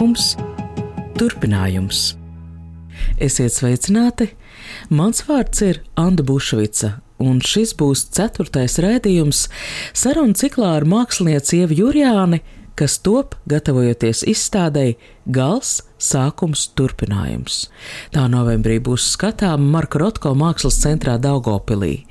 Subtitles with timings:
[0.00, 0.30] Sākums,
[1.20, 1.98] turpinājums.
[3.20, 4.30] Esiet sveicināti!
[4.88, 9.42] Mans vārds ir Anna Bušvica, un šis būs ceturtais rādījums
[9.92, 12.40] sarunu ciklā ar mākslinieci Ievu Jurjāni,
[12.80, 14.96] kas top gatavojoties izstādēji
[15.28, 17.66] Gals, sākums, turpinājums.
[18.16, 22.06] Tā novembrī būs skatāma Marka Rotko mākslas centrā Daugopilī.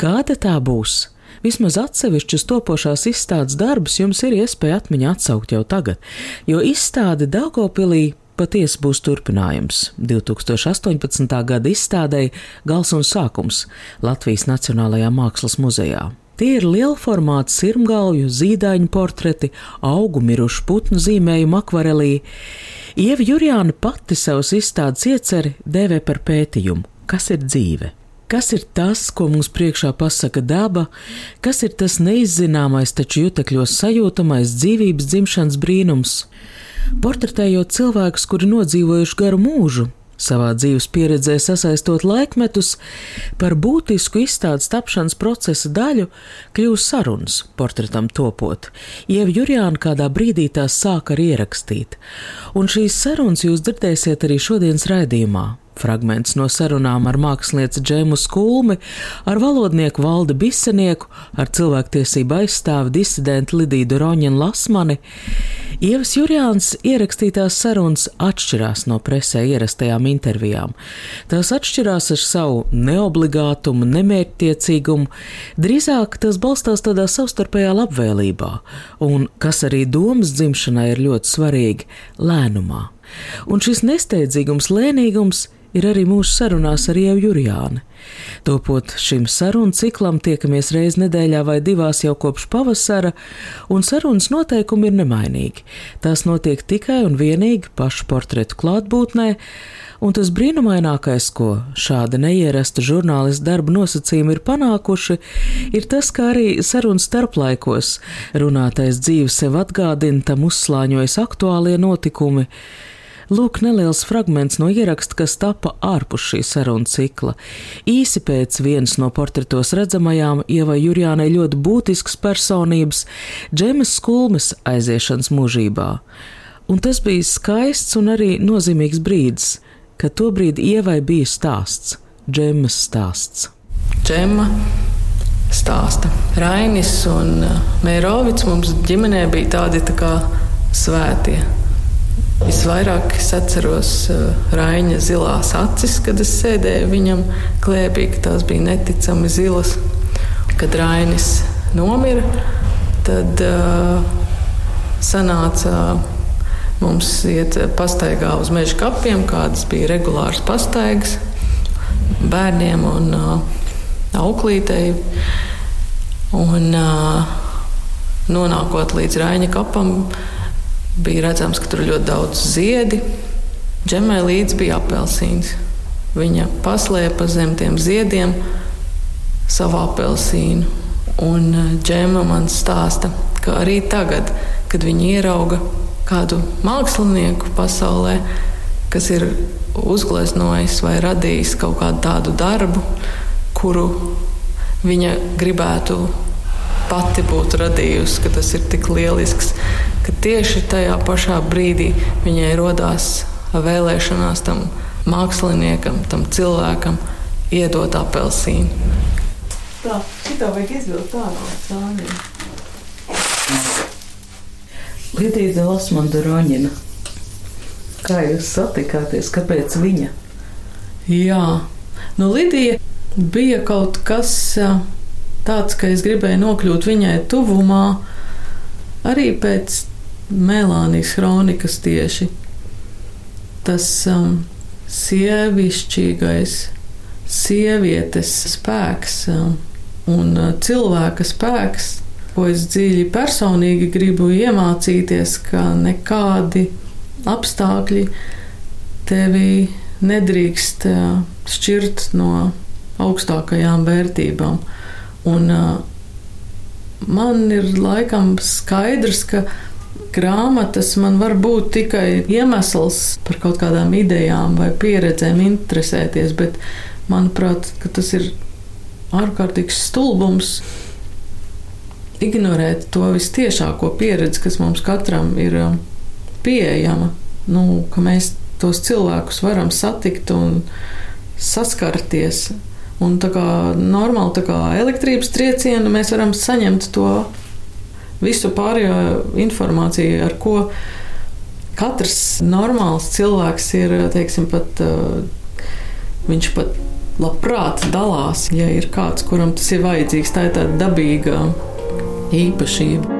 [0.00, 1.02] Kāda tā būs?
[1.40, 5.96] Vismaz atsevišķus topošās izstādes darbus jums ir iespēja atmiņā atsaukt jau tagad,
[6.44, 11.38] jo izstāde Daugopilī patiesi būs turpinājums 2018.
[11.48, 12.34] gada izstādēji
[12.68, 13.62] Gals un sākums
[14.04, 16.10] Latvijas Nacionālajā Mākslas muzejā.
[16.40, 19.50] Tie ir liela formāta sirmgalvju, zīdaiņu portreti,
[19.84, 22.12] augu mirušu putnu zīmējumu akvarelī.
[23.00, 27.92] Ieva Jurjāna pati savus izstādes ieceri dēvē par pētījumu, kas ir dzīve.
[28.30, 30.84] Kas ir tas, ko mums priekšā pasaka daba,
[31.42, 36.12] kas ir tas neizzināmais, taču jutekļos sajūtamais dzīvības dzimšanas brīnums?
[37.02, 42.76] Portretējot cilvēkus, kuri nodzīvojuši garu mūžu, savā dzīves pieredzē sasaistot laikmetus,
[43.40, 46.06] par būtisku izstādes tapšanas procesa daļu
[46.54, 48.68] kļūst sarunas, portretam topot.
[49.10, 51.98] Ieva Jurjāna kādā brīdī tās sāka arī ierakstīt,
[52.54, 55.48] un šīs sarunas jūs dzirdēsiet arī šodienas raidījumā.
[55.80, 58.76] Fragments no sarunām ar mākslinieci Džēmu Skulmi,
[59.24, 61.08] ar valodnieku Valdi Bisenieku,
[61.40, 65.00] ar cilvēktiesību aizstāvi disidentu Lidiju Roņinu Lasmani.
[65.80, 70.74] Ievas Jurjāns ierakstītās sarunas atšķirās no presē ierastajām intervijām.
[71.32, 75.08] Tās atšķirās ar savu neobligātumu, nemērķtiecīgumu,
[75.56, 78.50] drīzāk tas balstās tādā savstarpējā labvēlībā,
[79.08, 81.88] un, kas arī domas dzimšanai ir ļoti svarīgi,
[82.20, 82.90] lēnumā.
[83.48, 87.84] Un šis nesteidzīgums, lēnīgums ir arī mūsu sarunās ar Ievu Jurijāni.
[88.44, 93.12] Topot šim sarunu ciklam, tiekamies reiz nedēļā vai divās jau kopš pavasara,
[93.72, 95.64] un sarunas noteikumi ir nemainīgi.
[96.04, 99.28] Tās notiek tikai un vienīgi pašu portretu klātbūtnē,
[100.00, 105.18] un tas brīnumainākais, ko šāda neierasta žurnālista darba nosacījumi ir panākuši,
[105.76, 107.98] ir tas, ka arī sarunas starplaikos
[108.32, 112.48] runātais dzīve sev atgādina, tam uzslāņojas aktuālie notikumi.
[113.30, 117.36] Lūk, neliels fragments no ieraksta, kas tapa ārpus šī saruna cikla.
[117.86, 123.04] Īsi pēc vienas no portretos redzamajām Ievai Jurjānai ļoti būtisks personības-
[123.54, 126.00] Džemas Skulmes aiziešanas mūžībā.
[126.66, 129.60] Un tas bija skaists un arī nozīmīgs brīdis,
[129.96, 133.48] kad tobrīd Ievai bija stāsts, Džemas stāsts.
[134.02, 134.48] Džema
[135.54, 136.10] stāsta.
[136.34, 140.12] Rainis un uh, Mērovics mums ģimenē bija tādi tā kā
[140.74, 141.59] svētie.
[142.40, 147.24] Visvairāk es atceros uh, Raina zilās acis, kad es sēdēju viņam
[147.64, 149.74] klēpī, ka tās bija neticami zilas.
[150.60, 151.28] Kad Rainis
[151.76, 152.24] nomira,
[153.06, 154.00] tad uh,
[155.04, 155.74] sanāca
[156.80, 161.18] mums iet pastaigā uz meža kapiem, kādas bija regulāras pastaigas
[162.20, 163.36] bērniem un uh,
[164.16, 164.94] auklītei.
[166.36, 167.38] Un, uh,
[168.30, 170.06] nonākot līdz Raina kapam,
[171.00, 173.00] Bija redzams, ka tur ir ļoti daudz ziedi.
[173.88, 175.54] Džemai līdzi bija apelsīns.
[176.12, 178.34] Viņa paslēpa zem tiem ziediem
[179.48, 180.66] savu apelsīnu.
[181.24, 183.10] Un eh, džema man stāsta,
[183.44, 184.32] ka arī tagad,
[184.68, 185.60] kad viņi ierauga
[186.08, 188.18] kādu mākslinieku pasaulē,
[188.90, 189.26] kas ir
[189.78, 192.82] uzgleznojis vai radījis kaut kādu tādu darbu,
[193.56, 193.86] kuru
[194.82, 196.00] viņa gribētu
[196.90, 199.52] pati būtu radījusi, ka tas ir tik lielisks,
[200.06, 201.90] ka tieši tajā pašā brīdī
[202.24, 203.10] viņai rodās
[203.52, 204.66] vēlēšanās tam
[205.10, 206.98] māksliniekam, tam cilvēkam
[207.54, 208.70] iedot apelsīnu.
[209.80, 209.96] Tā,
[210.26, 212.14] šitā vajag izvilkt ārā no sāņiem.
[215.18, 216.70] Lidija Lasmanda Roņina.
[218.04, 219.32] Kā jūs satikāties?
[219.34, 220.12] Kāpēc viņa?
[221.10, 221.44] Jā,
[222.20, 222.78] nu Lidija
[223.16, 224.32] bija kaut kas
[225.48, 227.84] tāds, ka es gribēju nokļūt viņai tuvumā
[229.10, 229.89] arī pēc
[230.30, 232.28] Melānijas kronikas tieši
[233.66, 234.44] tas um,
[234.90, 236.54] sievišķīgais,
[237.30, 239.56] sievietes spēks um,
[240.10, 241.90] un uh, cilvēka spēks,
[242.34, 246.68] ko es dziļi personīgi gribu iemācīties, ka nekādi
[247.28, 248.06] apstākļi
[249.10, 249.68] tevi
[250.00, 252.50] nedrīkst uh, šķirt no
[253.00, 254.60] augstākajām vērtībām.
[255.30, 255.80] Un, uh,
[257.06, 259.44] man ir laikam skaidrs, ka
[260.14, 266.58] grāmatas man var būt tikai iemesls par kaut kādām idejām vai pieredzēm interesēties, bet
[267.10, 268.30] manuprāt, tas ir
[269.16, 270.60] ārkārtīgs stulbums
[272.20, 275.78] ignorēt to vistiešāko pieredzi, kas mums katram ir um,
[276.44, 277.10] pieejama.
[277.50, 280.60] Nu, ka mēs tos cilvēkus varam satikt un
[281.40, 282.50] saskarties.
[283.00, 283.44] Un tā kā
[283.80, 287.08] normāli tā kā elektrības triecienu mēs varam saņemt to
[288.24, 288.96] visu pārējo
[289.40, 290.56] informāciju, ar ko
[291.80, 294.82] katrs normāls cilvēks ir, teiksim, pat
[296.28, 296.76] viņš pat
[297.20, 300.34] labprāt dalās, ja ir kāds, kuram tas ir vajadzīgs.
[300.36, 301.46] Tā ir tāda dabīga
[302.36, 303.19] īpašība.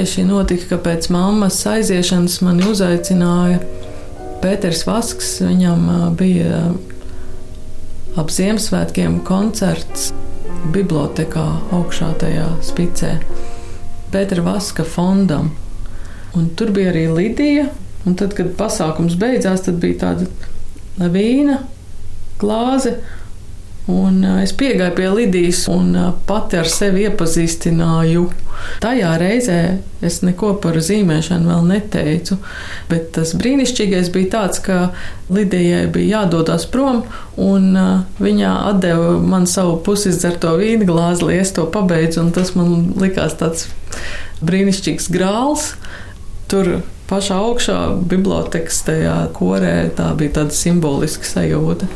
[0.00, 3.58] Tieši notika, ka pēc mammas aiziešanas mani uzaicināja
[4.40, 5.34] Pēters Vasks.
[5.44, 5.82] Viņam
[6.16, 6.62] bija
[8.16, 10.06] ap Ziemassvētkiem koncerts
[10.72, 11.44] bibliotekā
[11.76, 13.10] augšā tajā spicē.
[14.14, 15.50] Pētera Vaska fondam.
[16.32, 17.68] Un tur bija arī Lidija.
[18.08, 21.60] Un tad, kad pasākums beidzās, tad bija tāda vīna
[22.40, 22.96] glāze.
[23.90, 25.92] Un es piegāju pie Lidijas un
[26.28, 28.28] pati ar sevi iepazīstināju
[28.80, 29.58] Tajā reizē
[30.04, 32.38] es neko par zīmēšanu vēl neteicu,
[32.90, 34.90] bet tas brīnišķīgais bija tāds, ka
[35.32, 37.02] Lidijai bija jādodas prom,
[37.40, 37.74] un
[38.20, 43.36] viņa deva man savu pusizdzelto vīnu glāzi, lai es to pabeidzu, un tas man likās
[43.40, 43.68] tāds
[44.44, 45.74] brīnišķīgs grāls.
[46.50, 47.76] Tur pašā augšā
[48.10, 51.88] bibliotekas tajā korē tā bija tāda simboliska sajūta.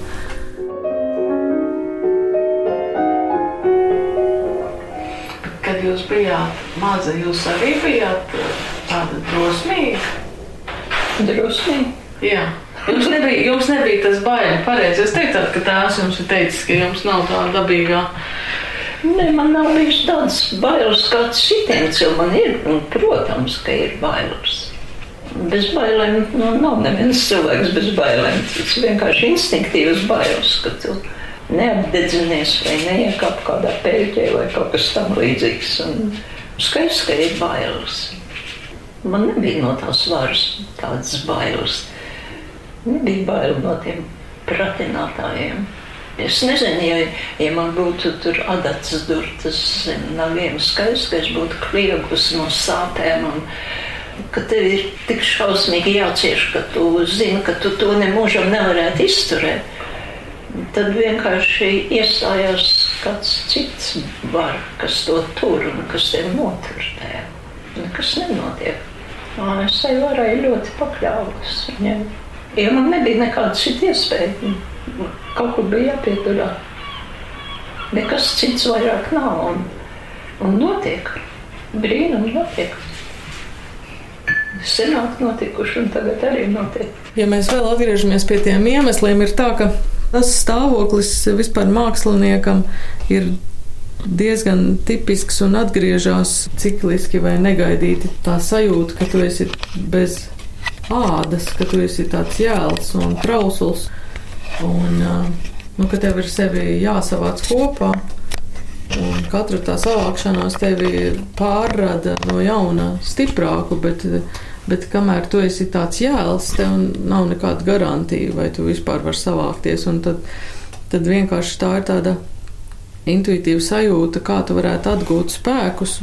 [5.85, 8.61] Jūs bijāt maza, jūs arī bijāt eh,
[8.91, 10.03] tāda drosmīga?
[11.29, 11.93] Drosmīga?
[12.25, 12.45] Jā.
[12.85, 14.59] Jums nebija, jums nebija tas baili.
[14.67, 18.03] Pareizi, jūs teicāt, ka tās jums ir teicis, ka jums nav tā dabīgā.
[19.05, 22.55] Nē, man nav bijis tāds bailes, kāds citiem cilvēkiem ir.
[22.69, 24.61] Un, protams, ka ir bailes.
[25.51, 28.41] Bez bailēm nu, nav neviens cilvēks bez bailēm.
[28.55, 30.97] Tas vienkārši instinktīvas bailes, ka tu
[31.53, 35.77] neapdedzinies vai neiekāp kādā pēļķē vai kaut kas tam līdzīgs.
[35.85, 36.15] Un
[36.63, 38.05] skaidrs, ka ir bailes.
[39.05, 40.45] Man nebija no tās varas
[40.81, 41.83] tādas bailes.
[42.89, 44.05] Nebija bail no tiem
[44.49, 45.65] pratinātājiem.
[46.25, 46.99] Es nezinu, ja,
[47.43, 49.59] ja man būtu tur adats durtas
[50.15, 53.43] nagiem, skaidrs, ka es būtu kliegus no sāpēm un
[54.31, 59.75] ka tev ir tik šausmīgi jācieš, ka tu zini, ka tu to nemūžam nevarētu izturēt
[60.75, 62.67] tad vienkārši iestājās
[63.03, 63.95] kāds cits
[64.33, 67.23] var, kas to tur un kas tev notur tajā.
[67.75, 68.91] Nekas nenotiek.
[69.65, 72.05] Es tai varai ļoti pakļāvos viņiem.
[72.55, 74.53] Jo man nebija nekāda cita iespēja.
[75.35, 76.53] Kaut kur bija jāpieturā.
[77.95, 79.49] Nekas cits vairāk nav.
[79.51, 79.65] Un,
[80.47, 81.11] un notiek.
[81.75, 82.77] Brīnumi notiek.
[84.65, 87.03] Senāk notikuši un tagad arī notiek.
[87.19, 89.73] Ja mēs vēl atgriežamies pie tiem iemesliem, ir tā, ka
[90.15, 92.61] Tas stāvoklis vispār māksliniekam
[93.11, 93.33] ir
[94.05, 98.13] diezgan tipisks un atgriežas cikliski vai negaidīti.
[98.23, 99.49] Tā sajūta, ka tu esi
[99.91, 100.21] bez
[100.93, 103.89] ādas, ka tu esi tāds jēls un trausls,
[104.63, 107.91] un nu, ka tev ir sevi jāsavāc kopā.
[108.95, 114.05] Un katra tā savākšanās tevi pārrada no jauna stiprāku, bet
[114.65, 116.73] Bet kamēr tu esi tāds jēls, tev
[117.05, 119.85] nav nekāda garantija, vai tu vispār vari savākties.
[120.07, 120.23] Tad,
[120.93, 122.15] tad vienkārši tā ir tāda
[123.11, 125.99] intuitīva sajūta, kā tu varētu atgūt spēkus.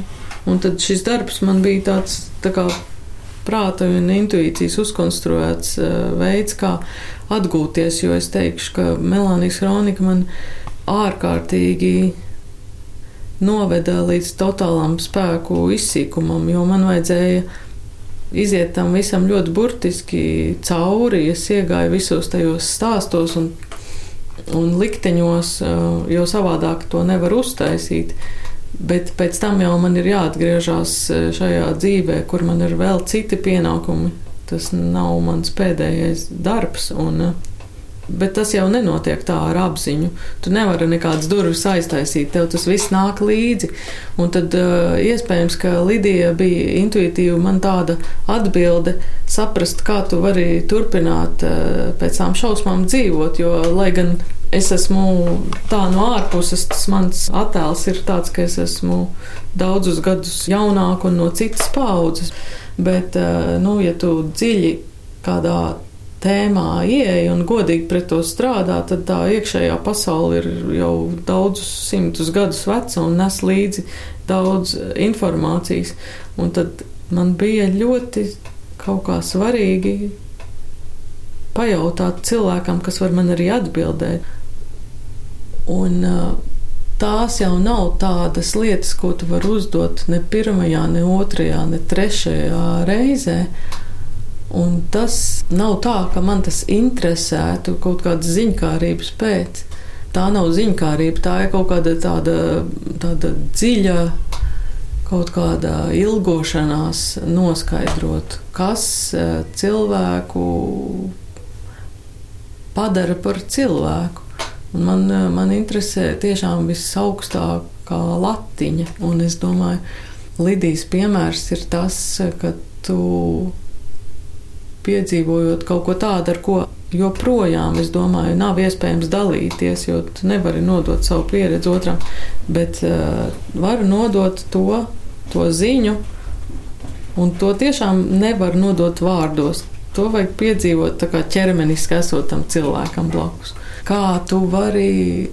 [0.50, 2.68] Un tad šis darbs man bija tāds tā kā
[3.46, 6.76] prāta un intuīcijas uzkonstruēts uh, veids, kā
[7.34, 8.04] atgūties.
[8.06, 10.26] Jo es teikšu, ka Melānijas kronika man
[10.90, 12.12] ārkārtīgi
[13.42, 17.44] noveda līdz totālam spēku izsīkumam, jo man vajadzēja
[18.32, 20.24] iziet tam visam ļoti burtiski
[20.66, 21.28] cauri.
[21.32, 23.52] Es iegāju visos tajos stāstos un,
[24.58, 25.84] un likteņos, eh,
[26.16, 28.16] jo savādāk to nevar uztaisīt.
[28.72, 33.40] Bet pēc tam jau man ir jāatgriežas eh, šajā dzīvē, kur man ir vēl citi
[33.40, 34.12] pienākumi.
[34.52, 36.92] Tas nav mans pēdējais darbs.
[36.96, 37.51] Un, eh,
[38.08, 40.10] Bet tas jau nenotiek tā ar apziņu.
[40.42, 43.70] Tu nevari nekādas durvis aiztaisīt, tev tas viss nāk līdzi.
[44.20, 48.00] Un tad uh, iespējams, ka Lidija bija intuitīva man tāda
[48.32, 48.98] atbilde,
[49.30, 53.40] saprast, kā tu vari turpināt uh, pēc tām šausmām dzīvot.
[53.44, 54.18] Jo, lai gan
[54.52, 55.38] es esmu
[55.72, 59.06] tā no ārpuses, tas mans attēls ir tāds, ka es esmu
[59.56, 62.34] daudzus gadus jaunāka un no citas paudzes.
[62.82, 64.76] Bet, uh, nu, ja tu dziļi
[65.22, 65.62] kādā
[66.22, 70.94] tēmā ieeja un godīgi pret to strādā, tad tā iekšējā pasaule ir jau
[71.28, 73.86] daudzus simtus gadus veca un nes līdzi
[74.30, 75.96] daudz informācijas.
[76.38, 78.28] Un tad man bija ļoti
[78.82, 80.12] kaut kā svarīgi
[81.58, 84.30] pajautāt cilvēkam, kas var man arī atbildēt.
[85.72, 86.00] Un,
[87.02, 92.66] tās jau nav tādas lietas, ko tu vari uzdot ne pirmajā, ne otrajā, ne trešajā
[92.90, 93.38] reizē.
[94.52, 95.16] Un tas
[95.52, 99.62] nav tā, ka man tas interesētu kaut kādas ziņkārības pēc.
[100.12, 102.36] Tā nav ziņkārība, tā ir kaut kāda tāda,
[103.00, 103.96] tāda dziļa,
[105.08, 108.84] kaut kāda ilgošanās noskaidrot, kas
[109.16, 110.44] eh, cilvēku
[112.76, 114.28] padara par cilvēku.
[114.76, 119.80] Un man, eh, man interesē tiešām visaugstākā latiņa, un es domāju,
[120.42, 121.96] Lidijas piemērs ir tas,
[122.40, 123.52] ka tu
[124.86, 126.58] piedzīvojot kaut ko tādu, ar ko
[126.92, 132.02] joprojām, es domāju, nav iespējams dalīties, jo tu nevari nodot savu pieredzi otram,
[132.52, 134.84] bet uh, varu nodot to,
[135.32, 135.96] to ziņu,
[137.22, 139.66] un to tiešām nevar nodot vārdos.
[139.96, 143.52] To vajag piedzīvot tā kā ķermeniski esotam cilvēkam blakus.
[143.88, 145.28] Kā tu vari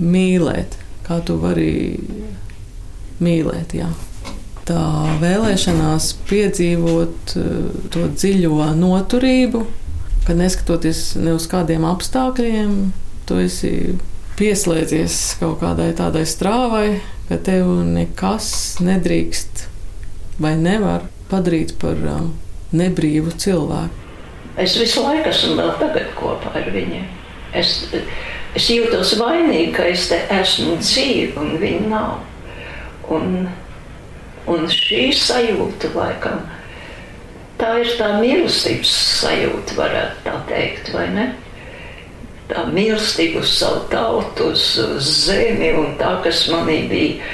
[0.00, 1.70] mīlēt, kā tu vari
[3.24, 3.88] mīlēt, jā
[4.68, 4.84] tā
[5.22, 7.48] vēlēšanās piedzīvot eh,
[7.94, 9.64] to dziļo noturību,
[10.24, 12.76] ka neskatoties ne uz kādiem apstākļiem,
[13.28, 13.74] tu esi
[14.38, 18.48] pieslēdzies kaut kādai tādai strāvai, ka tev nekas
[18.84, 19.66] nedrīkst
[20.42, 22.32] vai nevar padarīt par um,
[22.74, 24.02] nebrīvu cilvēku.
[24.60, 27.06] Es visu laiku esmu vēl tagad kopā ar viņiem.
[27.54, 27.76] Es,
[28.54, 32.16] es jūtos vainīgi, ka es te esmu dzīva un viņa nav.
[33.14, 33.48] Un
[34.44, 36.42] Un šī sajūta, laikam,
[37.56, 38.90] tā ir tā mīlestības
[39.22, 41.24] sajūta, varētu tā teikt, vai ne?
[42.50, 47.30] Tā mīlestība uz savu tautu, uz, uz zemi un tā, kas manī bija,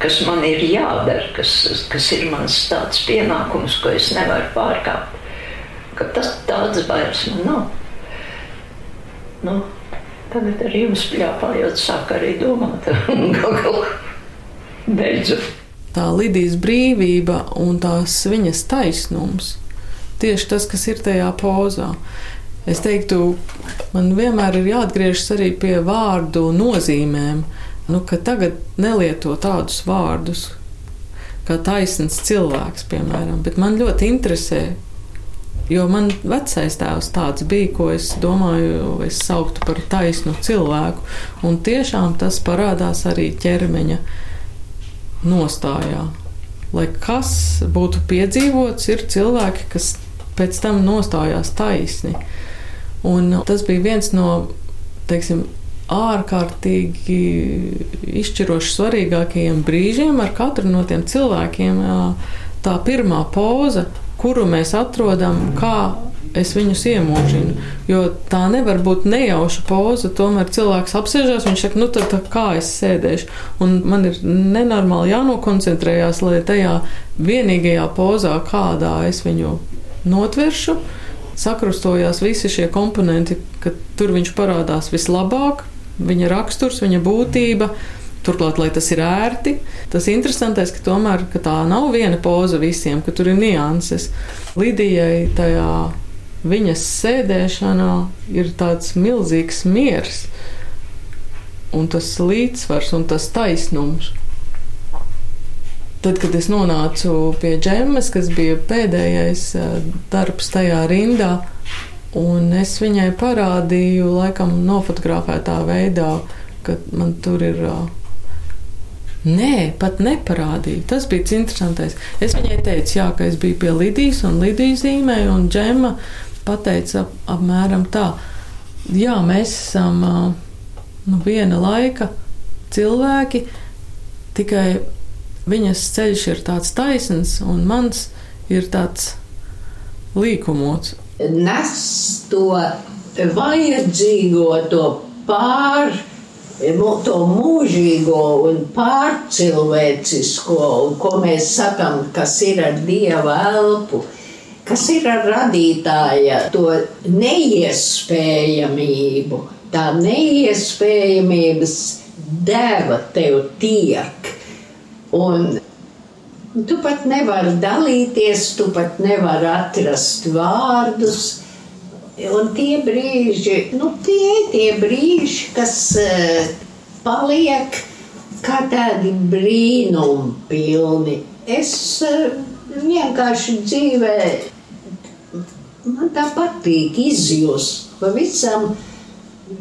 [0.00, 1.52] kas man ir jādara, kas,
[1.92, 5.18] kas ir mans tāds pienākums, ko es nevaru pārkāpt.
[5.98, 7.66] Ka tas tāds bailes man nav.
[9.44, 9.58] Nu,
[10.32, 13.92] tagad ar jums pļāpājot, sāk arī domāt, gal galā
[14.88, 15.63] beidzot
[15.94, 19.54] tā Lidijas brīvība un tās viņas taisnums.
[20.22, 21.92] Tieši tas, kas ir tajā pozā.
[22.70, 23.34] Es teiktu,
[23.92, 27.44] man vienmēr ir jāatgriežas arī pie vārdu nozīmēm.
[27.92, 30.46] Nu, tagad nelieto tādus vārdus
[31.44, 34.62] kā taisns cilvēks, piemēram, bet man ļoti interesē.
[35.72, 41.04] Jo man vecais tēvs tāds bija, ko es domāju, es sauktu par taisnu cilvēku.
[41.44, 43.96] Un tiešām tas parādās arī ķermeņa
[45.28, 46.08] nostājā.
[46.74, 49.94] Lai kas būtu piedzīvots, ir cilvēki, kas
[50.38, 52.14] pēc tam nostājās taisni.
[53.06, 54.30] Un tas bija viens no
[55.10, 55.44] teiksim,
[55.92, 57.18] ārkārtīgi
[58.22, 61.82] izšķiroši svarīgākajiem brīžiem ar katru no tiem cilvēkiem.
[62.64, 63.84] Tā pirmā poza,
[64.20, 65.76] kuru mēs atrodam, kā
[66.34, 67.54] es viņus iemūžinu.
[67.88, 70.10] Jo tā nevar būt nejauša poza.
[70.10, 73.30] Tomēr cilvēks apsēžās, viņš saka, nu tad tā kā es sēdēšu.
[73.64, 76.80] Un man ir nenormāli jānokoncentrējās, lai tajā
[77.22, 79.58] vienīgajā pozā, kādā es viņu
[80.10, 80.78] notveršu,
[81.38, 85.64] sakrustojās visi šie komponenti, ka tur viņš parādās vislabāk,
[85.98, 87.70] viņa raksturs, viņa būtība.
[88.24, 89.58] Turklāt, lai tas ir ērti,
[89.92, 94.08] tas interesantais, ka tomēr ka tā nav viena poza visiem, ka tur ir nianses.
[94.56, 95.66] Lidijai tajā
[96.44, 97.92] viņas sēdēšanā
[98.32, 100.26] ir tāds milzīgs miers,
[101.74, 104.12] un tas līdzsvars un tas taisnums.
[106.04, 109.76] Tad, kad es nonācu pie džemas, kas bija pēdējais eh,
[110.12, 111.38] darbs tajā rindā,
[112.20, 116.18] un es viņai parādīju, laikam, nofotografētā veidā,
[116.66, 117.62] ka man tur ir.
[117.70, 117.86] Eh,
[119.24, 120.84] nē, pat neparādīja.
[120.92, 121.96] Tas bija interesantais.
[122.20, 125.94] Es viņai teicu, jā, ka es biju pie Lidijas un Lidijas zīmēju, un džema
[126.44, 128.12] pateica apmēram tā,
[128.92, 132.10] jā, mēs esam nu, viena laika
[132.74, 133.44] cilvēki,
[134.36, 134.66] tikai
[135.50, 138.08] viņas ceļš ir tāds taisns, un mans
[138.52, 139.14] ir tāds
[140.16, 140.96] līkumots.
[141.20, 141.74] Nes
[142.30, 142.48] to
[143.14, 144.86] vajadzīgo to
[145.28, 145.94] pār,
[147.04, 150.58] to mūžīgo un pārcilvēcisko,
[150.88, 154.04] un ko mēs sakam, kas ir ar dieva elpu,
[154.68, 156.64] kas ir ar radītāja to
[157.10, 159.38] neiespējamību.
[159.74, 161.74] Tā neiespējamības
[162.46, 164.14] deva tev tiek.
[165.14, 165.58] Un
[166.54, 171.44] tu pat nevari dalīties, tu pat nevari atrast vārdus
[172.14, 176.44] Un tie brīži, nu, tie ir tie brīži, kas uh,
[177.02, 177.74] paliek
[178.44, 181.16] kā tādi brīnumi pilni.
[181.50, 181.74] Es
[182.06, 182.36] uh,
[182.70, 184.14] vienkārši dzīvē,
[185.84, 187.92] man tā patīk izjust.
[188.00, 188.72] Pavisam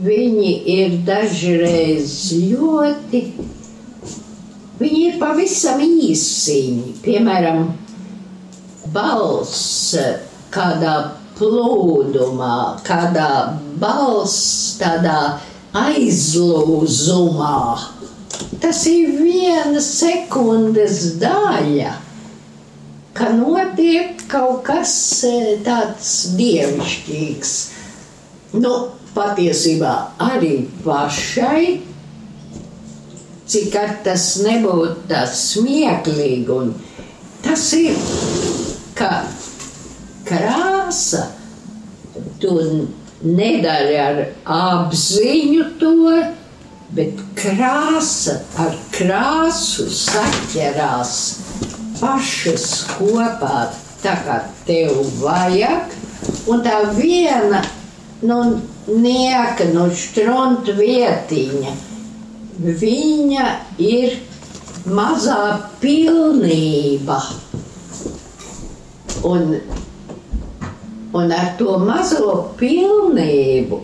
[0.03, 3.23] viņi ir dažreiz ļoti,
[4.79, 6.95] viņi ir pavisam īsiņi.
[7.03, 7.65] Piemēram,
[8.95, 9.95] balss
[10.53, 10.95] kādā
[11.37, 13.29] plūdumā, kādā
[13.81, 15.39] balss, tādā
[15.73, 17.57] aizlūzumā.
[18.61, 21.95] Tas ir viena sekundes daļa,
[23.17, 24.93] ka notiek kaut kas
[25.27, 27.53] e, tāds dievišķīgs.
[28.59, 28.73] Nu,
[29.13, 31.81] patiesībā arī pašai,
[33.49, 36.73] cik ar tas nebūtu tas smieklīgi, un
[37.45, 37.97] tas ir,
[38.97, 39.11] ka
[40.27, 41.27] krāsa.
[42.41, 42.53] Tu
[43.23, 44.19] nedari ar
[44.53, 45.93] apziņu to,
[46.93, 51.15] bet krāsa ar krāsu saķerās
[52.01, 53.63] pašas kopā,
[54.03, 55.95] tā kā tev vajag.
[56.51, 57.61] Un tā viena
[58.23, 58.39] nu,
[58.87, 61.73] nieka, nu, strunta vietiņa,
[62.83, 63.47] viņa
[63.83, 64.19] ir
[64.87, 65.39] mazā
[65.83, 67.19] pilnība.
[69.23, 69.57] Un
[71.13, 73.79] un ar to mazo pilnību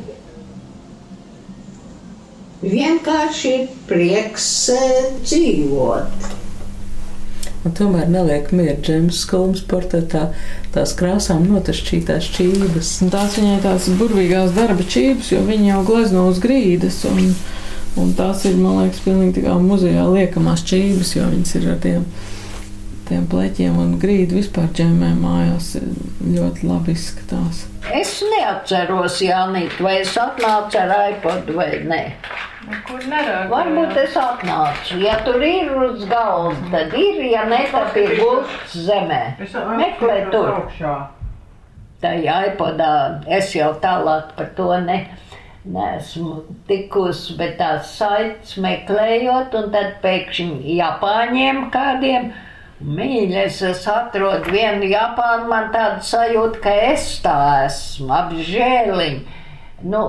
[2.64, 6.39] vienkārši ir prieks eh, dzīvot.
[7.68, 10.30] Un tomēr neliek mieru Džeimsa Skulmas portretā
[10.76, 12.92] tās krāsām notašķītās čības.
[13.04, 17.02] Un tās viņai tās burvīgās darba čības, jo viņa jau glezno uz grīdas.
[17.10, 17.34] Un,
[18.00, 21.82] un tās ir, man liekas, pilnīgi tā kā muzejā liekamās čības, jo viņas ir ar
[21.84, 22.08] tiem
[23.10, 25.72] tiem pleķiem un grīdu vispār ģemē mājās
[26.22, 27.64] ļoti labi izskatās.
[27.96, 32.04] Es neatceros, Jānīt, vai es atnācu ar iPod vai nē.
[32.70, 33.50] Kur nerādu?
[33.50, 35.00] Varbūt es atnācu.
[35.02, 39.24] Ja tur ir uz galda, tad ir, ja ne, tad ir gults zemē.
[39.80, 40.68] Meklē tur.
[42.00, 42.92] Tā iPodā
[43.40, 45.02] es jau tālāk par to ne
[45.70, 52.32] neesmu tikusi, bet tās saites meklējot, un tad pēkšņi Japāņiem kādiem
[52.80, 59.39] Mīļais, es atrodu vienu Japānu, man tāda sajūta, ka es tā esmu apžēliņa.
[59.84, 60.04] Nu,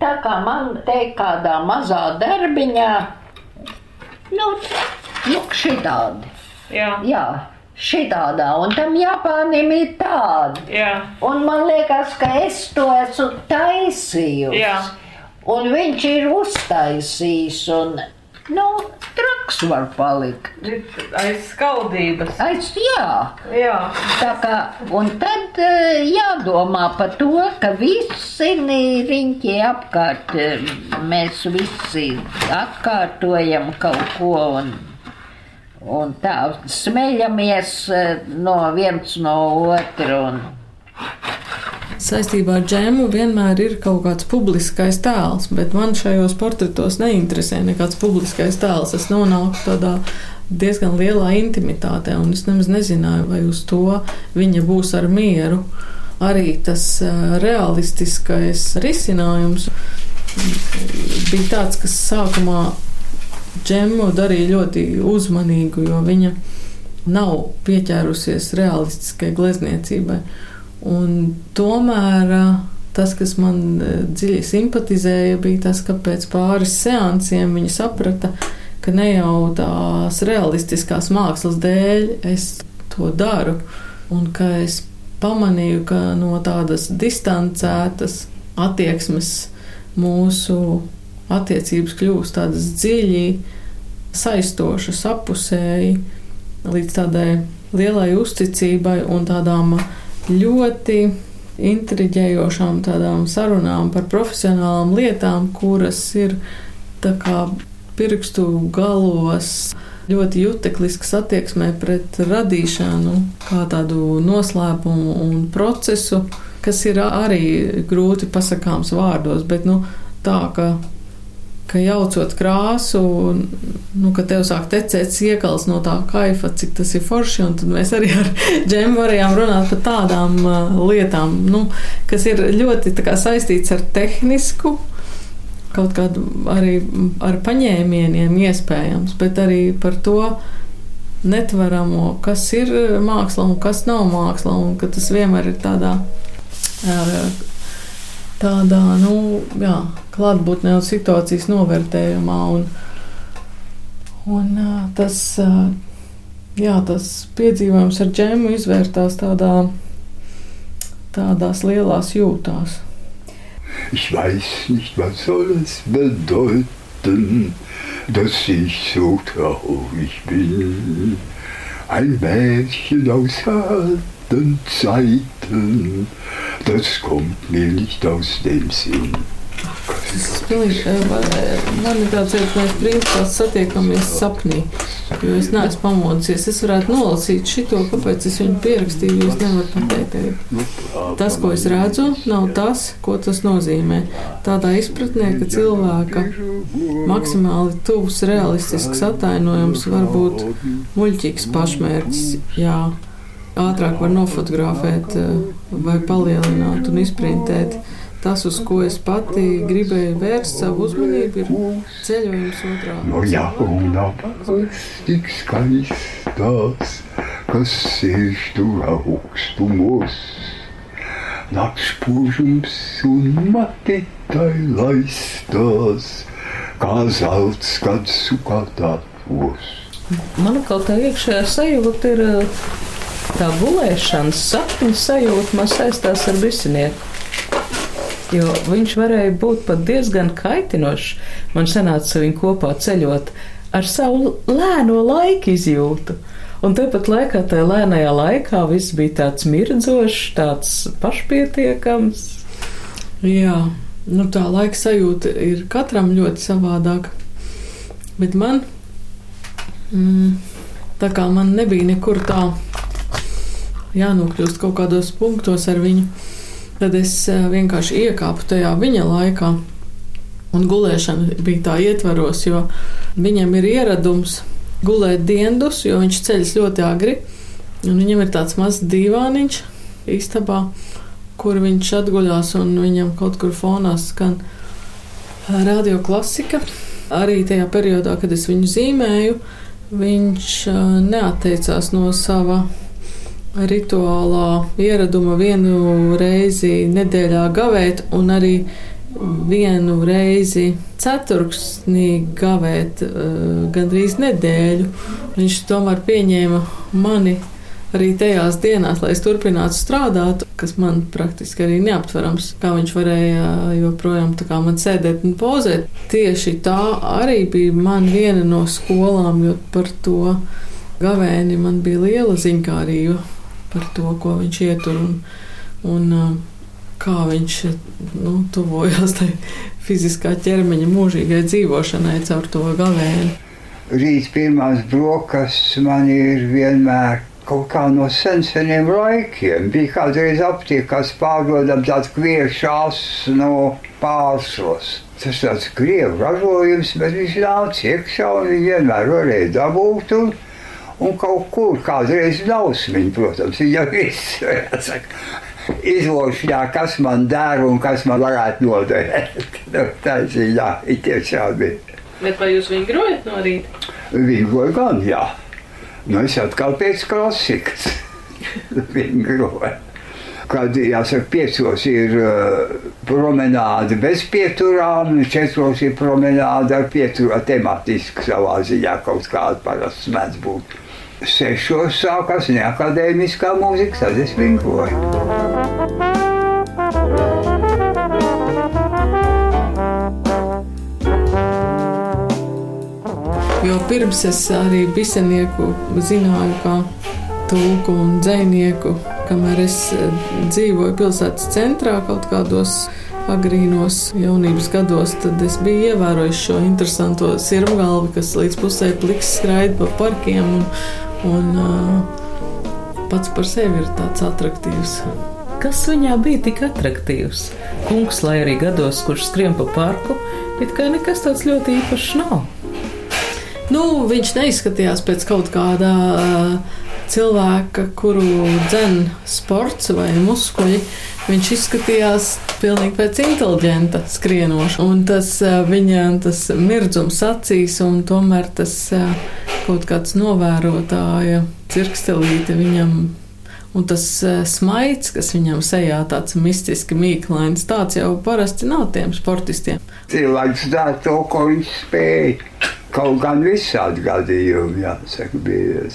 [0.00, 2.90] tā kā man te kādā mazā darbiņā,
[4.34, 4.46] nu,
[5.30, 6.32] nu šitādi.
[6.74, 6.94] Jā.
[7.06, 7.26] Jā.
[7.74, 10.62] Šitādā, un tam Japānam ir tāda.
[10.70, 10.90] Jā.
[11.26, 14.60] Un man liekas, ka es to esmu taisījusi.
[15.50, 17.98] Un viņš ir uztaisījis, un
[18.48, 18.64] nu,
[19.14, 20.50] traks var palikt.
[21.20, 22.40] Aiz skaldības.
[22.40, 23.06] Aiz, jā.
[23.54, 23.76] jā.
[24.20, 24.56] Tā kā,
[24.94, 27.30] un tad eh, jādomā par to,
[27.62, 28.50] ka visi
[29.08, 30.66] riņķi apkārt, eh,
[31.08, 32.10] mēs visi
[32.52, 34.74] atkārtojam kaut ko un,
[35.84, 36.38] un tā
[36.80, 39.38] smeļamies eh, no viens no
[39.72, 40.20] otru.
[40.32, 40.42] Un,
[42.02, 47.98] saistībā ar džēmu vienmēr ir kaut kāds publiskais tēls, bet man šajos portretos neinteresē nekāds
[48.00, 48.94] publiskais tēls.
[48.96, 49.96] Es nonāku tādā
[50.50, 54.00] diezgan lielā intimitātē, un es nemaz nezināju, vai uz to
[54.36, 55.64] viņa būs ar mieru.
[56.24, 57.02] Arī tas
[57.42, 59.68] realistiskais risinājums
[61.30, 62.68] bija tāds, kas sākumā
[63.64, 66.32] džemu darīja ļoti uzmanīgu, jo viņa
[67.10, 67.34] nav
[67.66, 70.20] pieķērusies realistiskai glezniecībai.
[70.84, 72.32] Un tomēr
[72.94, 73.80] tas, kas man
[74.14, 78.34] dziļi simpatizēja, bija tas, ka pēc pāris seansiem viņa saprata,
[78.84, 82.48] ka ne jau tās realistiskās mākslas dēļ es
[82.92, 83.56] to daru,
[84.12, 84.82] un ka es
[85.24, 88.26] pamanīju, ka no tādas distancētas
[88.60, 89.32] attieksmes
[89.98, 90.58] mūsu
[91.32, 93.26] attiecības kļūst tādas dziļi
[94.14, 95.96] saistošas, apusēji,
[96.68, 97.28] līdz tādai
[97.74, 99.78] lielai uzticībai un tādām
[100.30, 100.98] ļoti
[101.58, 106.38] intriģējošām tādām sarunām par profesionālām lietām, kuras ir
[107.04, 107.46] tā kā
[107.98, 109.74] pirkstu galos
[110.10, 113.14] ļoti juteklisks attieksmē pret radīšanu,
[113.46, 116.24] kā tādu noslēpumu un procesu.
[116.64, 119.82] kas ir arī grūti pasakāms vārdos, bet nu,
[120.24, 120.78] tā, ka,
[121.74, 123.02] ka jaucot krāsu,
[123.98, 127.72] nu, ka tev sāk tecēt iekals no tā kaifa, cik tas ir forši, un tad
[127.74, 128.30] mēs arī ar
[128.70, 131.64] džemu varējām runāt par tādām uh, lietām, nu,
[132.10, 134.76] kas ir ļoti kā, saistīts ar tehnisku,
[135.74, 136.22] kaut kādu
[136.54, 136.76] arī
[137.26, 140.20] ar paņēmieniem iespējams, bet arī par to,
[141.26, 142.70] netveramo, kas ir
[143.02, 145.96] māksla un kas nav māksla, un ka tas vienmēr ir tādā,
[148.38, 149.14] tādā nu,
[149.58, 149.78] jā,
[150.14, 152.38] klātbūtnē un situācijas novērtējumā.
[152.56, 152.66] Un,
[154.30, 154.62] un
[154.98, 155.18] tas,
[156.60, 159.52] jā, tas piedzīvojums ar džemu izvērtās tādā,
[161.16, 162.80] tādās lielās jūtās.
[163.92, 167.54] Ich weiß nicht, was soll es bedeuten.
[168.08, 171.16] dass ich so traurig bin.
[171.88, 176.06] Ein Mädchen aus alten Zeiten,
[176.64, 179.12] das kommt mir nicht aus dem Sinn.
[180.14, 180.92] Tas pilnīgi,
[181.82, 184.60] man ir tāds, ka mēs principā satiekamies sapnī,
[185.18, 186.44] jo es neesmu pamodusies.
[186.52, 190.14] Es varētu nolasīt šito, kāpēc es viņu pierakstīju, jo es nevaru pateikt.
[191.18, 194.04] Tas, ko es redzu, nav tas, ko tas nozīmē.
[194.46, 196.22] Tādā izpratnē, ka cilvēka
[197.10, 200.46] maksimāli tuvs realistisks attainojums var būt
[200.94, 202.22] muļķīgs pašmērķis.
[202.60, 202.78] Jā.
[203.58, 205.12] Ātrāk var nofotografēt
[205.70, 207.76] vai palielināt un izprintēt
[208.24, 211.48] Tas, uz ko es pati gribēju vērst savu uzmanību, ir
[212.06, 212.94] ceļojums otrā.
[213.10, 214.06] No jauna
[215.04, 216.94] tik skaistas,
[217.50, 220.16] kas sēž tur augstumos.
[221.52, 226.10] Nakts spožums un matitai laistās,
[226.80, 229.72] kā zelts, kad sukātātos.
[230.40, 232.28] Man kaut kā iekšējā sajūta ir
[233.36, 237.13] tā gulēšanas sapņu sajūta, man saistās ar bisinieku
[238.34, 241.14] jo viņš varēja būt pat diezgan kaitinošs.
[241.54, 243.32] Man sanāca viņu kopā ceļot
[243.74, 246.16] ar savu lēno laika izjūtu.
[246.64, 250.70] Un tepat laikā, tajā lēnajā laikā, viss bija tāds mirdzošs, tāds
[251.02, 252.22] pašpietiekams.
[253.24, 253.58] Jā,
[254.08, 257.12] nu tā laika sajūta ir katram ļoti savādāka.
[258.16, 258.62] Bet man,
[259.90, 260.36] mm,
[261.02, 262.46] tā kā man nebija nekur tā
[263.98, 266.06] jānokļūst kaut kādos punktos ar viņu,
[266.80, 269.52] Tad es eh, vienkārši iekāpu tajā viņa laikā.
[270.54, 272.64] Un gulēšana bija tā ietvaros, jo
[273.18, 274.40] viņam ir ieradums
[274.86, 277.14] gulēt diendus, jo viņš ceļas ļoti agri.
[277.84, 279.60] Viņam ir tāds mazs divāniņš
[280.14, 280.60] istabā,
[281.40, 286.62] kur viņš atguļās, un viņam kaut kur fonā skan eh, radio klasika.
[287.14, 289.38] Arī tajā periodā, kad es viņu zīmēju,
[289.94, 292.64] viņš eh, neatteicās no sava
[293.54, 298.56] rituālā ieraduma vienu reizi nedēļā gavēt un arī
[299.48, 304.88] vienu reizi ceturksnī gavēt uh, gandrīz nedēļu.
[305.36, 306.62] Viņš tomēr pieņēma
[306.98, 307.36] mani
[307.94, 313.44] arī tajās dienās, lai es turpinātu strādāt, kas man praktiski arī neaptverams, kā viņš varēja
[313.78, 315.86] joprojām tā kā man sēdēt un pozēt.
[316.10, 316.80] Tieši tā
[317.14, 320.34] arī bija man viena no skolām, jo par to
[320.98, 323.33] gavēni man bija liela ziņkārība
[323.74, 325.14] par to, ko viņš ietur un,
[325.90, 326.34] un uh,
[327.02, 327.58] kā viņš
[328.22, 329.30] nu, tuvojās tai
[329.84, 333.34] fiziskā ķermeņa mūžīgai dzīvošanai caur to gavēni.
[333.92, 339.68] Rīt pirmās brokastis man ir vienmēr kaut kā no seniem laikiem.
[339.72, 343.00] Bija kādreiz aptiekā, kas pārdodam tādu kviešās
[343.36, 345.00] no pārsos.
[345.20, 350.16] Tas tāds krievu ražojums, bet viņš nāca iekšā un viņi vienmēr varēja dabūt.
[350.16, 350.32] Un,
[351.02, 354.40] un kaut kur kādreiz dausmiņi, protams, viņa viss
[355.94, 359.38] izlošļā, kas man dara un kas man varētu noderēt.
[359.72, 362.00] Nu, tā ziņā ir tiešām bija.
[362.20, 363.88] Bet vai jūs vingrojat no rīta?
[364.12, 365.24] Vingroju gan, jā.
[366.06, 367.88] Nu, es atkal pēc klasikas
[368.94, 369.72] vingroju.
[370.54, 372.74] Kad, jāsaka, piecos ir uh,
[373.08, 380.38] promenāde bez pieturām, četros ir promenāde ar pieturā tematiski savā ziņā kaut kāda parasti mēdz
[380.44, 380.76] būt
[381.22, 384.98] sešos sākās neakadēmiskā mūzika, tad es vinkoju.
[393.64, 396.76] Jo pirms es arī bisenieku zināju kā
[397.48, 398.92] tulku un dzēnieku,
[399.28, 402.84] kamēr es eh, dzīvoju pilsētas centrā kaut kādos
[403.32, 409.78] agrīnos jaunības gados, tad es biju ievērojis šo interesanto sirmgalvi, kas līdz pusē pliks skraida
[409.78, 410.66] pa parkiem un,
[411.30, 414.98] un uh, pats par sevi ir tāds attraktīvs.
[415.64, 417.46] kas viņā bija tik attraktīvs?
[417.88, 420.18] Kungs, lai arī gados, kurš skrien pa parku,
[420.60, 422.44] it kā nekas tāds ļoti īpašs nav.
[423.72, 430.78] Nu, viņš neizskatījās pēc kaut kāda uh, cilvēka, kuru dzen sports vai muskuļi.
[431.24, 432.26] Viņš izskatījās
[432.60, 434.84] pilnīgi pēc inteliģenta skrienoša.
[434.84, 435.30] Un tas
[435.70, 438.76] viņa tas mirdzums acīs un tomēr tas
[439.64, 442.96] kaut kāds novērotāja cirkstelīte viņam.
[443.74, 444.04] Un tas
[444.46, 449.82] smaids, kas viņam sejā tāds mistiski mīklains, tāds jau parasti nav tiem sportistiem.
[450.12, 452.36] Cilvēks dara to, ko viņš spēja.
[452.94, 455.88] Kaut gan visādi gadījumi, jāsaka, bija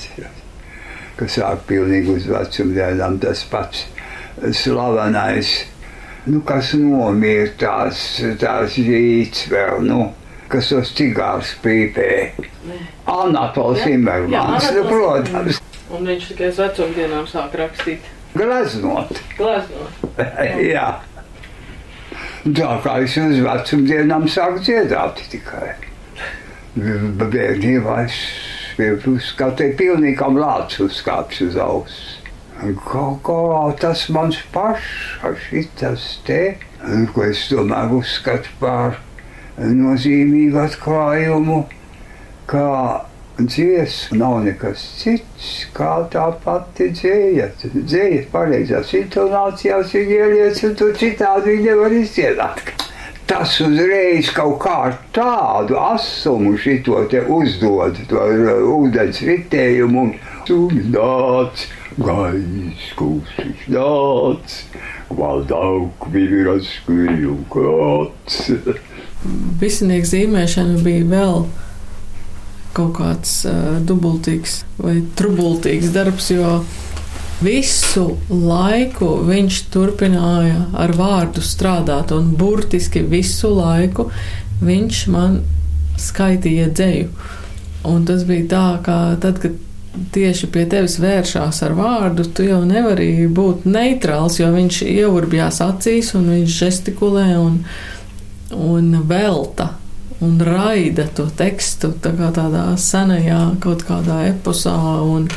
[1.20, 3.86] kas sāk pilnīgi uz vecumdienām tas pats
[4.56, 5.52] slavenais,
[6.30, 8.04] nu, kas nomira tās,
[8.40, 10.06] tās rīts vēl, nu,
[10.52, 12.12] kas tos cigārus pīpē.
[13.10, 15.60] Anatols Imermans, nu, protams.
[15.90, 18.06] Un viņš tikai uz vecumdienām sāk rakstīt.
[18.38, 19.20] Gleznot.
[19.40, 20.20] Gleznot.
[20.74, 20.90] Jā.
[22.46, 25.74] Tā kā es uz vecumdienām sāku dziedāt tikai.
[26.78, 28.20] Bērnībā es
[28.80, 32.00] uzskatu, pilnīgam lācis uzkāpis uz auss.
[32.86, 33.42] Kaut kā
[33.80, 36.58] tas mans pašs, šitas te,
[37.14, 39.00] ko es tomēr uzskatu par
[39.60, 41.62] nozīmīgu atklājumu,
[42.50, 42.66] ka
[43.40, 47.52] dziesma nav nekas cits, kā tā pati dzēja.
[47.78, 52.89] Dzēja pareizās intonācijās viņa ieliec, un tu citādi viņa nevar izdziedāt
[53.30, 54.78] tas uzreiz kaut kā
[55.14, 58.26] tādu asumu šito te uzdod, to
[58.74, 60.14] ūdens ritējumu un
[60.50, 61.68] sumnāts,
[62.00, 64.58] gais kūsiņš nāc,
[65.14, 68.50] valdauk viras skviju krāts.
[69.62, 71.42] Visinieks zīmēšana bija vēl
[72.74, 76.60] kaut kāds uh, dubultīgs vai trubultīgs darbs, jo
[77.40, 84.10] Visu laiku viņš turpināja ar vārdu strādāt, un burtiski visu laiku
[84.60, 85.40] viņš man
[86.00, 87.10] skaitīja dzēju.
[87.88, 89.56] Un tas bija tā, ka tad, kad
[90.14, 96.12] tieši pie tevis vēršās ar vārdu, tu jau nevari būt neitrāls, jo viņš ievurbjās acīs
[96.20, 97.62] un viņš žestikulē un,
[98.52, 99.72] un velta
[100.20, 104.76] un raida to tekstu tā kā tādā senajā kaut kādā eposā
[105.08, 105.30] un,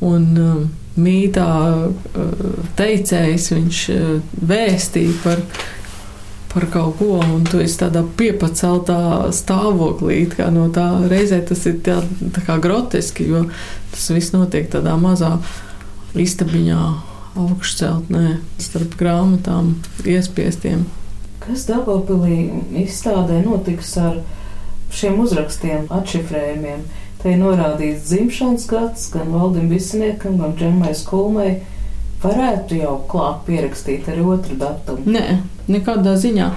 [0.00, 0.62] un um,
[0.98, 1.50] mītā
[1.86, 2.46] eh,
[2.78, 4.06] teicējs, viņš eh,
[4.50, 5.42] vēstīja par,
[6.52, 10.24] par kaut ko, un tu esi tādā piepaceltā stāvoklī,
[10.54, 12.00] no tā reizē tas ir tā,
[12.34, 13.46] tā kā groteski, jo
[13.92, 15.36] tas viss notiek tādā mazā
[16.18, 16.82] istabiņā
[17.38, 20.88] augšceltnē starp grāmatām iespiestiem.
[21.40, 22.50] Kas Dabopilī
[22.82, 24.18] izstādē notiks ar
[24.92, 26.82] šiem uzrakstiem, atšifrējumiem?
[27.20, 31.50] Te ir norādīts dzimšanas gads gan Valdim Visniekam, gan Džemai Skulmai.
[32.20, 35.04] Varētu jau klāt pierakstīt arī otru datumu.
[35.08, 35.38] Nē,
[35.72, 36.50] nekādā ziņā,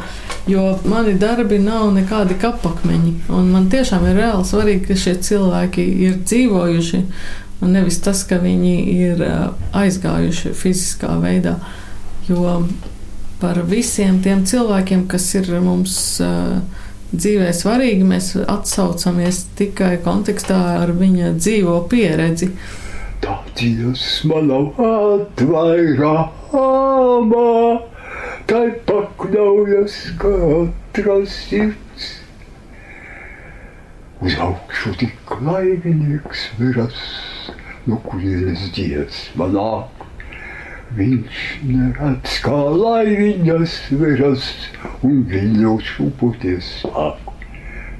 [0.52, 3.14] jo mani darbi nav nekādi kapakmeņi.
[3.32, 7.00] Un man tiešām ir reāli svarīgi, ka šie cilvēki ir dzīvojuši,
[7.64, 9.24] un nevis tas, ka viņi ir
[9.72, 11.58] aizgājuši fiziskā veidā.
[12.28, 12.60] Jo
[13.40, 16.60] par visiem tiem cilvēkiem, kas ir mums uh,
[17.14, 22.50] dzīvē svarīgi, mēs atsaucamies tikai kontekstā ar viņa dzīvo pieredzi.
[23.24, 26.24] Tā dziesma nav atvairāma,
[28.50, 32.10] tai pakļaujas katras sirds.
[34.24, 37.00] Uz augšu tik laimīgs viras,
[37.88, 40.03] no kurienes dziesma nāk.
[40.94, 44.44] Viņš neredz, kā laiviņas veras
[45.08, 47.32] un viļņos šūpoties sāk.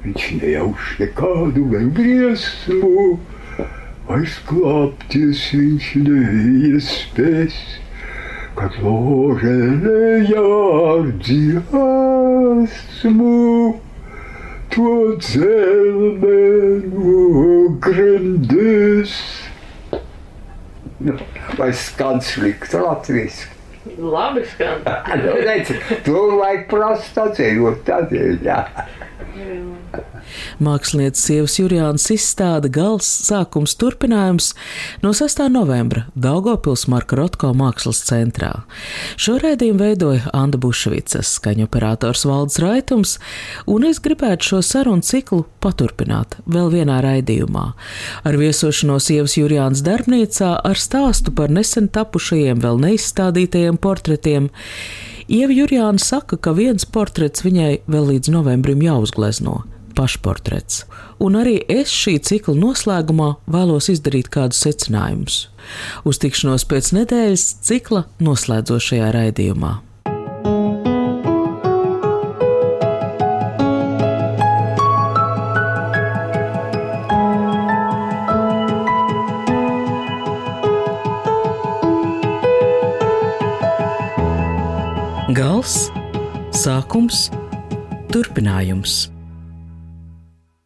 [0.04, 3.06] Viņš nejauš nekādu vēl briesmu,
[4.14, 7.58] aizklāpties viņš neiespēs,
[8.60, 10.50] kad ložē lejā
[10.92, 11.80] ar dziesmu.
[14.74, 16.46] To dzelmē
[16.94, 17.14] no
[21.04, 21.50] grandēs.
[21.54, 23.53] Nu, vai skan slikti latviešu?
[23.98, 24.84] Labi skan.
[25.26, 25.74] nu, redz,
[26.06, 28.60] tur vajag prasa atceļot tādēļ, jā.
[30.64, 34.52] Mākslinieces sievas Jurijānas izstāde gals sākums turpinājums
[35.04, 35.42] no 6.
[35.52, 38.52] novembra Daugopils Marka Rotko mākslas centrā.
[39.18, 43.18] Šo rēdījumu veidoja Anda Bušvicas, skaņu operators Valdes Raitums,
[43.70, 47.66] un es gribētu šo sarunu ciklu paturpināt vēl vienā raidījumā.
[48.24, 54.50] Ar viesošanos sievas Jurijānas darbnīcā ar stāstu par nesen tapušajiem vēl neizstādītajiem portretiem.
[55.28, 59.62] Ieva Jurijāna saka, ka viens portrets viņai vēl līdz novembrim jāuzglezno
[59.94, 60.84] pašportrets.
[61.24, 65.40] Un arī es šī cikla noslēgumā vēlos izdarīt kādus secinājumus.
[66.08, 69.78] Uz tikšanos pēc nedēļas cikla noslēdzošajā raidījumā.
[85.64, 85.88] Gals,
[86.52, 87.30] sākums,
[88.12, 89.13] turpinājums.